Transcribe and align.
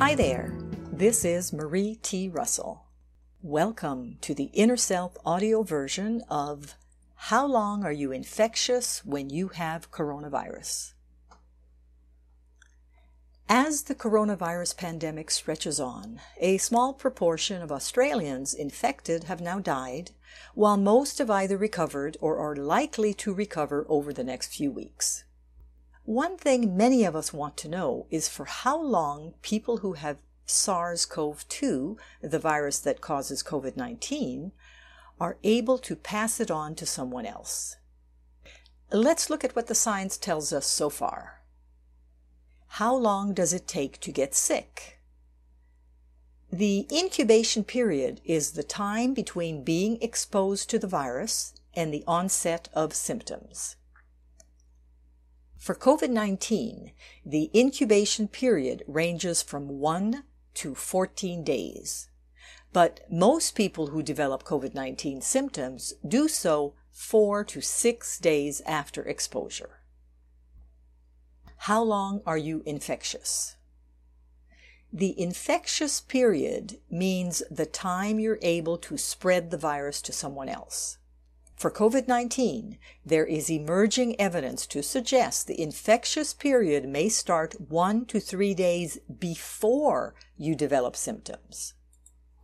Hi 0.00 0.14
there, 0.14 0.56
this 0.90 1.26
is 1.26 1.52
Marie 1.52 1.96
T. 1.96 2.30
Russell. 2.30 2.86
Welcome 3.42 4.16
to 4.22 4.32
the 4.32 4.44
Inner 4.54 4.78
Self 4.78 5.14
audio 5.26 5.62
version 5.62 6.22
of 6.30 6.74
How 7.14 7.46
Long 7.46 7.84
Are 7.84 7.92
You 7.92 8.10
Infectious 8.10 9.04
When 9.04 9.28
You 9.28 9.48
Have 9.48 9.90
Coronavirus? 9.90 10.94
As 13.46 13.82
the 13.82 13.94
coronavirus 13.94 14.78
pandemic 14.78 15.30
stretches 15.30 15.78
on, 15.78 16.22
a 16.40 16.56
small 16.56 16.94
proportion 16.94 17.60
of 17.60 17.70
Australians 17.70 18.54
infected 18.54 19.24
have 19.24 19.42
now 19.42 19.58
died, 19.58 20.12
while 20.54 20.78
most 20.78 21.18
have 21.18 21.28
either 21.28 21.58
recovered 21.58 22.16
or 22.22 22.38
are 22.38 22.56
likely 22.56 23.12
to 23.12 23.34
recover 23.34 23.84
over 23.90 24.14
the 24.14 24.24
next 24.24 24.54
few 24.54 24.70
weeks. 24.72 25.24
One 26.10 26.36
thing 26.36 26.76
many 26.76 27.04
of 27.04 27.14
us 27.14 27.32
want 27.32 27.56
to 27.58 27.68
know 27.68 28.08
is 28.10 28.26
for 28.26 28.44
how 28.44 28.76
long 28.76 29.34
people 29.42 29.76
who 29.76 29.92
have 29.92 30.18
SARS 30.44 31.06
CoV 31.06 31.46
2, 31.48 31.96
the 32.20 32.38
virus 32.40 32.80
that 32.80 33.00
causes 33.00 33.44
COVID 33.44 33.76
19, 33.76 34.50
are 35.20 35.38
able 35.44 35.78
to 35.78 35.94
pass 35.94 36.40
it 36.40 36.50
on 36.50 36.74
to 36.74 36.84
someone 36.84 37.26
else. 37.26 37.76
Let's 38.90 39.30
look 39.30 39.44
at 39.44 39.54
what 39.54 39.68
the 39.68 39.74
science 39.76 40.16
tells 40.16 40.52
us 40.52 40.66
so 40.66 40.90
far. 40.90 41.44
How 42.80 42.92
long 42.92 43.32
does 43.32 43.52
it 43.52 43.68
take 43.68 44.00
to 44.00 44.10
get 44.10 44.34
sick? 44.34 44.98
The 46.50 46.88
incubation 46.90 47.62
period 47.62 48.20
is 48.24 48.50
the 48.50 48.64
time 48.64 49.14
between 49.14 49.62
being 49.62 50.02
exposed 50.02 50.70
to 50.70 50.80
the 50.80 50.88
virus 50.88 51.54
and 51.72 51.94
the 51.94 52.02
onset 52.08 52.68
of 52.74 52.94
symptoms. 52.94 53.76
For 55.60 55.74
COVID 55.74 56.08
19, 56.08 56.92
the 57.24 57.50
incubation 57.54 58.28
period 58.28 58.82
ranges 58.88 59.42
from 59.42 59.68
1 59.68 60.24
to 60.54 60.74
14 60.74 61.44
days. 61.44 62.08
But 62.72 63.00
most 63.10 63.54
people 63.54 63.88
who 63.88 64.02
develop 64.02 64.42
COVID 64.42 64.74
19 64.74 65.20
symptoms 65.20 65.92
do 66.06 66.28
so 66.28 66.76
four 66.90 67.44
to 67.44 67.60
six 67.60 68.18
days 68.18 68.62
after 68.64 69.02
exposure. 69.02 69.82
How 71.58 71.82
long 71.82 72.22
are 72.24 72.38
you 72.38 72.62
infectious? 72.64 73.56
The 74.90 75.14
infectious 75.20 76.00
period 76.00 76.78
means 76.90 77.42
the 77.50 77.66
time 77.66 78.18
you're 78.18 78.38
able 78.40 78.78
to 78.78 78.96
spread 78.96 79.50
the 79.50 79.58
virus 79.58 80.00
to 80.02 80.12
someone 80.12 80.48
else. 80.48 80.96
For 81.60 81.70
COVID 81.70 82.08
19, 82.08 82.78
there 83.04 83.26
is 83.26 83.50
emerging 83.50 84.18
evidence 84.18 84.66
to 84.68 84.82
suggest 84.82 85.46
the 85.46 85.60
infectious 85.60 86.32
period 86.32 86.88
may 86.88 87.10
start 87.10 87.60
one 87.60 88.06
to 88.06 88.18
three 88.18 88.54
days 88.54 88.96
before 89.18 90.14
you 90.38 90.54
develop 90.54 90.96
symptoms. 90.96 91.74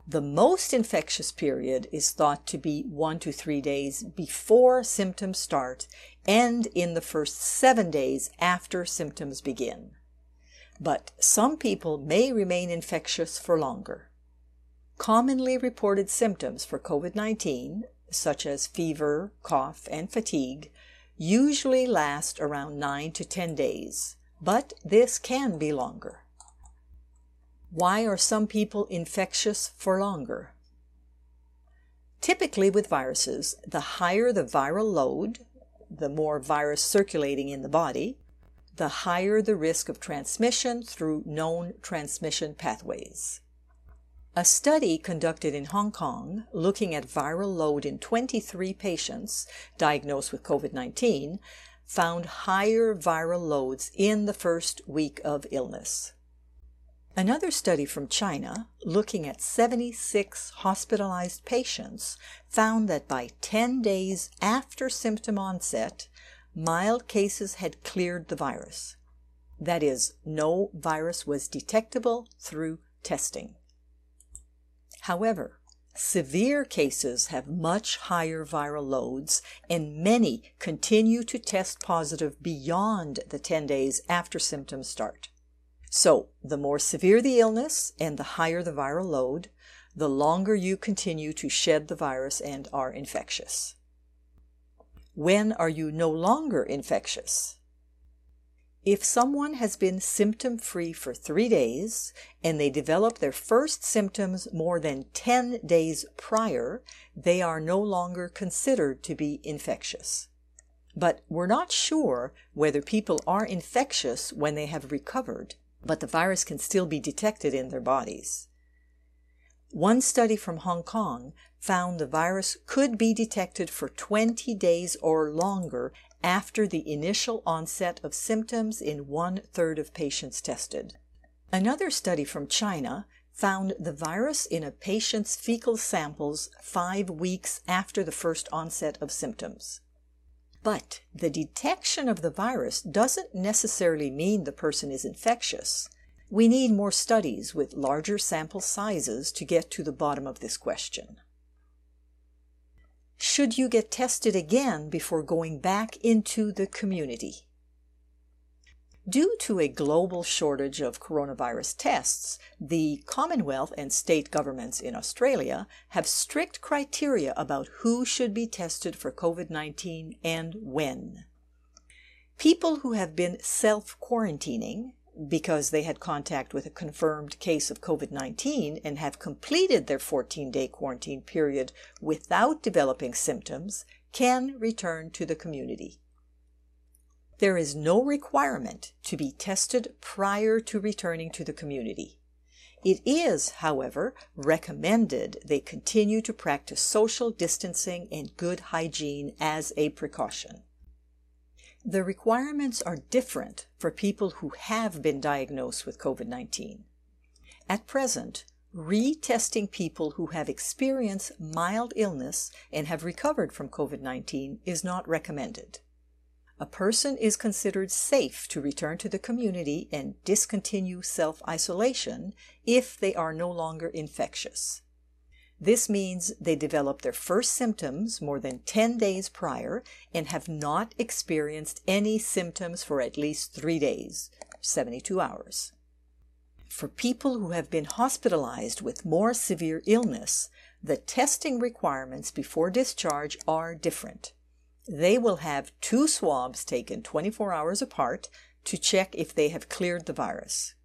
The 0.06 0.20
most 0.20 0.74
infectious 0.74 1.32
period 1.32 1.88
is 1.90 2.10
thought 2.10 2.46
to 2.48 2.58
be 2.58 2.82
one 2.82 3.18
to 3.20 3.32
three 3.32 3.62
days 3.62 4.02
before 4.02 4.84
symptoms 4.84 5.38
start 5.38 5.88
and 6.26 6.66
in 6.74 6.92
the 6.92 7.00
first 7.00 7.40
seven 7.40 7.90
days 7.90 8.28
after 8.38 8.84
symptoms 8.84 9.40
begin. 9.40 9.92
But 10.78 11.12
some 11.18 11.56
people 11.56 11.96
may 11.96 12.34
remain 12.34 12.68
infectious 12.68 13.38
for 13.38 13.58
longer. 13.58 14.10
Commonly 14.98 15.56
reported 15.56 16.10
symptoms 16.10 16.66
for 16.66 16.78
COVID 16.78 17.14
19 17.14 17.84
such 18.10 18.46
as 18.46 18.66
fever, 18.66 19.32
cough, 19.42 19.88
and 19.90 20.10
fatigue, 20.10 20.70
usually 21.16 21.86
last 21.86 22.40
around 22.40 22.78
9 22.78 23.12
to 23.12 23.24
10 23.24 23.54
days, 23.54 24.16
but 24.40 24.74
this 24.84 25.18
can 25.18 25.58
be 25.58 25.72
longer. 25.72 26.20
Why 27.70 28.06
are 28.06 28.16
some 28.16 28.46
people 28.46 28.86
infectious 28.86 29.72
for 29.76 30.00
longer? 30.00 30.52
Typically, 32.20 32.70
with 32.70 32.88
viruses, 32.88 33.56
the 33.66 33.80
higher 33.80 34.32
the 34.32 34.44
viral 34.44 34.92
load, 34.92 35.40
the 35.90 36.08
more 36.08 36.38
virus 36.38 36.82
circulating 36.82 37.48
in 37.48 37.62
the 37.62 37.68
body, 37.68 38.18
the 38.76 38.88
higher 38.88 39.40
the 39.40 39.56
risk 39.56 39.88
of 39.88 40.00
transmission 40.00 40.82
through 40.82 41.22
known 41.24 41.74
transmission 41.82 42.54
pathways. 42.54 43.40
A 44.38 44.44
study 44.44 44.98
conducted 44.98 45.54
in 45.54 45.64
Hong 45.64 45.90
Kong 45.90 46.44
looking 46.52 46.94
at 46.94 47.06
viral 47.06 47.56
load 47.56 47.86
in 47.86 47.98
23 47.98 48.74
patients 48.74 49.46
diagnosed 49.78 50.30
with 50.30 50.42
COVID 50.42 50.74
19 50.74 51.40
found 51.86 52.26
higher 52.26 52.94
viral 52.94 53.40
loads 53.40 53.90
in 53.94 54.26
the 54.26 54.34
first 54.34 54.82
week 54.86 55.22
of 55.24 55.46
illness. 55.50 56.12
Another 57.16 57.50
study 57.50 57.86
from 57.86 58.08
China, 58.08 58.68
looking 58.84 59.26
at 59.26 59.40
76 59.40 60.50
hospitalized 60.56 61.46
patients, 61.46 62.18
found 62.46 62.90
that 62.90 63.08
by 63.08 63.30
10 63.40 63.80
days 63.80 64.30
after 64.42 64.90
symptom 64.90 65.38
onset, 65.38 66.08
mild 66.54 67.08
cases 67.08 67.54
had 67.54 67.82
cleared 67.82 68.28
the 68.28 68.36
virus. 68.36 68.96
That 69.58 69.82
is, 69.82 70.12
no 70.26 70.70
virus 70.74 71.26
was 71.26 71.48
detectable 71.48 72.28
through 72.38 72.80
testing. 73.02 73.54
However, 75.06 75.60
severe 75.94 76.64
cases 76.64 77.28
have 77.28 77.46
much 77.46 77.96
higher 77.96 78.44
viral 78.44 78.88
loads, 78.88 79.40
and 79.70 80.02
many 80.02 80.52
continue 80.58 81.22
to 81.22 81.38
test 81.38 81.78
positive 81.78 82.42
beyond 82.42 83.20
the 83.28 83.38
10 83.38 83.68
days 83.68 84.02
after 84.08 84.40
symptoms 84.40 84.88
start. 84.88 85.28
So, 85.92 86.30
the 86.42 86.56
more 86.56 86.80
severe 86.80 87.22
the 87.22 87.38
illness 87.38 87.92
and 88.00 88.18
the 88.18 88.34
higher 88.34 88.64
the 88.64 88.72
viral 88.72 89.04
load, 89.04 89.48
the 89.94 90.08
longer 90.08 90.56
you 90.56 90.76
continue 90.76 91.32
to 91.34 91.48
shed 91.48 91.86
the 91.86 91.94
virus 91.94 92.40
and 92.40 92.66
are 92.72 92.90
infectious. 92.90 93.76
When 95.14 95.52
are 95.52 95.68
you 95.68 95.92
no 95.92 96.10
longer 96.10 96.64
infectious? 96.64 97.58
If 98.86 99.02
someone 99.02 99.54
has 99.54 99.76
been 99.76 100.00
symptom 100.00 100.58
free 100.58 100.92
for 100.92 101.12
three 101.12 101.48
days 101.48 102.14
and 102.44 102.60
they 102.60 102.70
develop 102.70 103.18
their 103.18 103.32
first 103.32 103.84
symptoms 103.84 104.46
more 104.52 104.78
than 104.78 105.06
10 105.12 105.58
days 105.66 106.06
prior, 106.16 106.84
they 107.16 107.42
are 107.42 107.58
no 107.58 107.80
longer 107.80 108.28
considered 108.28 109.02
to 109.02 109.16
be 109.16 109.40
infectious. 109.42 110.28
But 110.94 111.24
we're 111.28 111.48
not 111.48 111.72
sure 111.72 112.32
whether 112.54 112.80
people 112.80 113.20
are 113.26 113.44
infectious 113.44 114.32
when 114.32 114.54
they 114.54 114.66
have 114.66 114.92
recovered, 114.92 115.56
but 115.84 115.98
the 115.98 116.06
virus 116.06 116.44
can 116.44 116.60
still 116.60 116.86
be 116.86 117.00
detected 117.00 117.54
in 117.54 117.70
their 117.70 117.80
bodies. 117.80 118.46
One 119.72 120.00
study 120.00 120.36
from 120.36 120.58
Hong 120.58 120.84
Kong 120.84 121.32
found 121.58 121.98
the 121.98 122.06
virus 122.06 122.56
could 122.66 122.96
be 122.96 123.12
detected 123.12 123.68
for 123.68 123.88
20 123.88 124.54
days 124.54 124.96
or 125.02 125.32
longer 125.32 125.92
after 126.22 126.66
the 126.66 126.90
initial 126.90 127.42
onset 127.46 128.00
of 128.02 128.14
symptoms 128.14 128.80
in 128.80 129.06
one 129.06 129.40
third 129.52 129.78
of 129.78 129.94
patients 129.94 130.40
tested. 130.40 130.94
Another 131.52 131.90
study 131.90 132.24
from 132.24 132.46
China 132.46 133.06
found 133.32 133.74
the 133.78 133.92
virus 133.92 134.46
in 134.46 134.64
a 134.64 134.70
patient's 134.70 135.36
fecal 135.36 135.76
samples 135.76 136.50
five 136.62 137.10
weeks 137.10 137.60
after 137.68 138.02
the 138.02 138.12
first 138.12 138.48
onset 138.50 138.96
of 139.00 139.12
symptoms. 139.12 139.80
But 140.62 141.00
the 141.14 141.30
detection 141.30 142.08
of 142.08 142.22
the 142.22 142.30
virus 142.30 142.80
doesn't 142.80 143.34
necessarily 143.34 144.10
mean 144.10 144.44
the 144.44 144.52
person 144.52 144.90
is 144.90 145.04
infectious. 145.04 145.88
We 146.30 146.48
need 146.48 146.72
more 146.72 146.90
studies 146.90 147.54
with 147.54 147.74
larger 147.74 148.18
sample 148.18 148.60
sizes 148.60 149.30
to 149.32 149.44
get 149.44 149.70
to 149.72 149.82
the 149.82 149.92
bottom 149.92 150.26
of 150.26 150.40
this 150.40 150.56
question 150.56 151.18
should 153.18 153.56
you 153.56 153.68
get 153.68 153.90
tested 153.90 154.36
again 154.36 154.90
before 154.90 155.22
going 155.22 155.58
back 155.58 155.96
into 155.98 156.52
the 156.52 156.66
community? 156.66 157.46
Due 159.08 159.36
to 159.38 159.60
a 159.60 159.68
global 159.68 160.24
shortage 160.24 160.80
of 160.80 160.98
coronavirus 160.98 161.76
tests, 161.78 162.40
the 162.60 163.04
Commonwealth 163.06 163.72
and 163.78 163.92
state 163.92 164.32
governments 164.32 164.80
in 164.80 164.96
Australia 164.96 165.68
have 165.90 166.08
strict 166.08 166.60
criteria 166.60 167.32
about 167.36 167.68
who 167.78 168.04
should 168.04 168.34
be 168.34 168.48
tested 168.48 168.96
for 168.96 169.12
COVID 169.12 169.48
19 169.48 170.16
and 170.24 170.56
when. 170.60 171.24
People 172.36 172.80
who 172.80 172.92
have 172.92 173.14
been 173.14 173.38
self 173.40 173.96
quarantining 174.00 174.92
because 175.28 175.70
they 175.70 175.82
had 175.82 176.00
contact 176.00 176.52
with 176.52 176.66
a 176.66 176.70
confirmed 176.70 177.38
case 177.38 177.70
of 177.70 177.80
COVID 177.80 178.10
19 178.10 178.80
and 178.84 178.98
have 178.98 179.18
completed 179.18 179.86
their 179.86 179.98
14 179.98 180.50
day 180.50 180.68
quarantine 180.68 181.22
period 181.22 181.72
without 182.00 182.62
developing 182.62 183.14
symptoms 183.14 183.84
can 184.12 184.58
return 184.58 185.10
to 185.10 185.26
the 185.26 185.34
community. 185.34 186.00
There 187.38 187.58
is 187.58 187.74
no 187.74 188.02
requirement 188.02 188.92
to 189.04 189.16
be 189.16 189.32
tested 189.32 189.94
prior 190.00 190.58
to 190.60 190.80
returning 190.80 191.30
to 191.32 191.44
the 191.44 191.52
community. 191.52 192.18
It 192.84 193.00
is, 193.04 193.50
however, 193.50 194.14
recommended 194.36 195.38
they 195.44 195.60
continue 195.60 196.22
to 196.22 196.32
practice 196.32 196.80
social 196.80 197.30
distancing 197.30 198.08
and 198.12 198.36
good 198.36 198.60
hygiene 198.60 199.34
as 199.40 199.72
a 199.76 199.90
precaution. 199.90 200.62
The 201.88 202.02
requirements 202.02 202.82
are 202.82 202.96
different 202.96 203.68
for 203.78 203.92
people 203.92 204.30
who 204.30 204.48
have 204.58 205.02
been 205.02 205.20
diagnosed 205.20 205.86
with 205.86 206.00
COVID 206.00 206.26
19. 206.26 206.82
At 207.68 207.86
present, 207.86 208.44
retesting 208.74 209.70
people 209.70 210.10
who 210.12 210.26
have 210.26 210.48
experienced 210.48 211.38
mild 211.38 211.92
illness 211.94 212.50
and 212.72 212.88
have 212.88 213.04
recovered 213.04 213.52
from 213.52 213.68
COVID 213.68 214.00
19 214.00 214.58
is 214.64 214.82
not 214.82 215.06
recommended. 215.06 215.78
A 216.58 216.66
person 216.66 217.16
is 217.18 217.36
considered 217.36 217.92
safe 217.92 218.48
to 218.48 218.60
return 218.60 218.98
to 218.98 219.08
the 219.08 219.20
community 219.20 219.88
and 219.92 220.16
discontinue 220.24 221.02
self 221.02 221.40
isolation 221.46 222.34
if 222.64 222.98
they 222.98 223.14
are 223.14 223.32
no 223.32 223.48
longer 223.48 223.86
infectious. 223.86 224.82
This 225.60 225.88
means 225.88 226.32
they 226.38 226.54
develop 226.54 227.00
their 227.00 227.12
first 227.12 227.52
symptoms 227.52 228.20
more 228.20 228.38
than 228.38 228.58
10 228.60 228.98
days 228.98 229.28
prior 229.30 229.82
and 230.12 230.28
have 230.28 230.48
not 230.48 230.94
experienced 230.98 231.82
any 231.88 232.18
symptoms 232.18 232.82
for 232.82 233.00
at 233.00 233.16
least 233.16 233.52
three 233.52 233.78
days, 233.78 234.30
72 234.60 235.18
hours. 235.20 235.72
For 236.68 236.88
people 236.88 237.38
who 237.38 237.52
have 237.52 237.70
been 237.70 237.86
hospitalized 237.86 238.82
with 238.82 239.06
more 239.06 239.32
severe 239.32 239.82
illness, 239.86 240.50
the 240.82 240.98
testing 240.98 241.58
requirements 241.58 242.30
before 242.30 242.68
discharge 242.70 243.38
are 243.48 243.74
different. 243.74 244.32
They 244.86 245.16
will 245.16 245.36
have 245.36 245.72
two 245.80 246.06
swabs 246.06 246.64
taken 246.64 247.02
24 247.02 247.54
hours 247.54 247.80
apart 247.80 248.28
to 248.64 248.76
check 248.76 249.14
if 249.14 249.34
they 249.34 249.48
have 249.48 249.70
cleared 249.70 250.04
the 250.04 250.12
virus. 250.12 250.75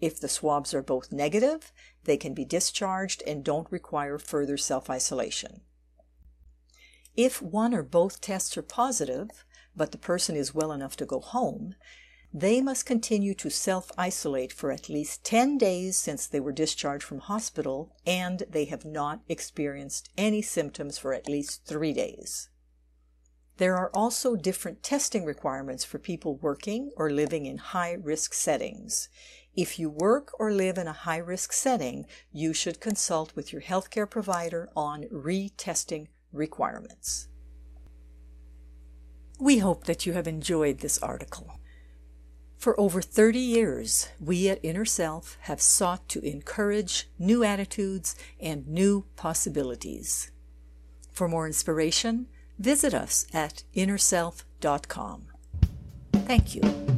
If 0.00 0.18
the 0.20 0.28
swabs 0.28 0.72
are 0.72 0.82
both 0.82 1.12
negative, 1.12 1.72
they 2.04 2.16
can 2.16 2.34
be 2.34 2.44
discharged 2.44 3.22
and 3.26 3.44
don't 3.44 3.70
require 3.70 4.18
further 4.18 4.56
self 4.56 4.88
isolation. 4.88 5.60
If 7.16 7.42
one 7.42 7.74
or 7.74 7.82
both 7.82 8.20
tests 8.20 8.56
are 8.56 8.62
positive, 8.62 9.44
but 9.76 9.92
the 9.92 9.98
person 9.98 10.36
is 10.36 10.54
well 10.54 10.72
enough 10.72 10.96
to 10.96 11.06
go 11.06 11.20
home, 11.20 11.74
they 12.32 12.60
must 12.60 12.86
continue 12.86 13.34
to 13.34 13.50
self 13.50 13.90
isolate 13.98 14.52
for 14.52 14.70
at 14.70 14.88
least 14.88 15.24
10 15.24 15.58
days 15.58 15.96
since 15.96 16.26
they 16.26 16.40
were 16.40 16.52
discharged 16.52 17.04
from 17.04 17.18
hospital 17.18 17.92
and 18.06 18.44
they 18.48 18.66
have 18.66 18.84
not 18.84 19.20
experienced 19.28 20.10
any 20.16 20.40
symptoms 20.40 20.96
for 20.96 21.12
at 21.12 21.28
least 21.28 21.64
three 21.66 21.92
days. 21.92 22.48
There 23.56 23.76
are 23.76 23.90
also 23.92 24.36
different 24.36 24.82
testing 24.82 25.24
requirements 25.24 25.84
for 25.84 25.98
people 25.98 26.36
working 26.36 26.92
or 26.96 27.10
living 27.10 27.44
in 27.44 27.58
high 27.58 27.92
risk 27.92 28.32
settings. 28.32 29.10
If 29.56 29.78
you 29.78 29.90
work 29.90 30.32
or 30.38 30.52
live 30.52 30.78
in 30.78 30.86
a 30.86 30.92
high 30.92 31.18
risk 31.18 31.52
setting, 31.52 32.06
you 32.32 32.52
should 32.52 32.80
consult 32.80 33.34
with 33.34 33.52
your 33.52 33.62
healthcare 33.62 34.08
provider 34.08 34.68
on 34.76 35.04
retesting 35.04 36.08
requirements. 36.32 37.28
We 39.38 39.58
hope 39.58 39.84
that 39.84 40.06
you 40.06 40.12
have 40.12 40.28
enjoyed 40.28 40.78
this 40.78 40.98
article. 40.98 41.58
For 42.58 42.78
over 42.78 43.00
30 43.00 43.38
years, 43.38 44.08
we 44.20 44.48
at 44.50 44.62
Inner 44.62 44.84
Self 44.84 45.38
have 45.42 45.62
sought 45.62 46.08
to 46.10 46.20
encourage 46.20 47.08
new 47.18 47.42
attitudes 47.42 48.14
and 48.38 48.68
new 48.68 49.06
possibilities. 49.16 50.30
For 51.10 51.26
more 51.26 51.46
inspiration, 51.46 52.26
visit 52.58 52.92
us 52.92 53.26
at 53.32 53.64
innerself.com. 53.74 55.28
Thank 56.12 56.54
you. 56.54 56.89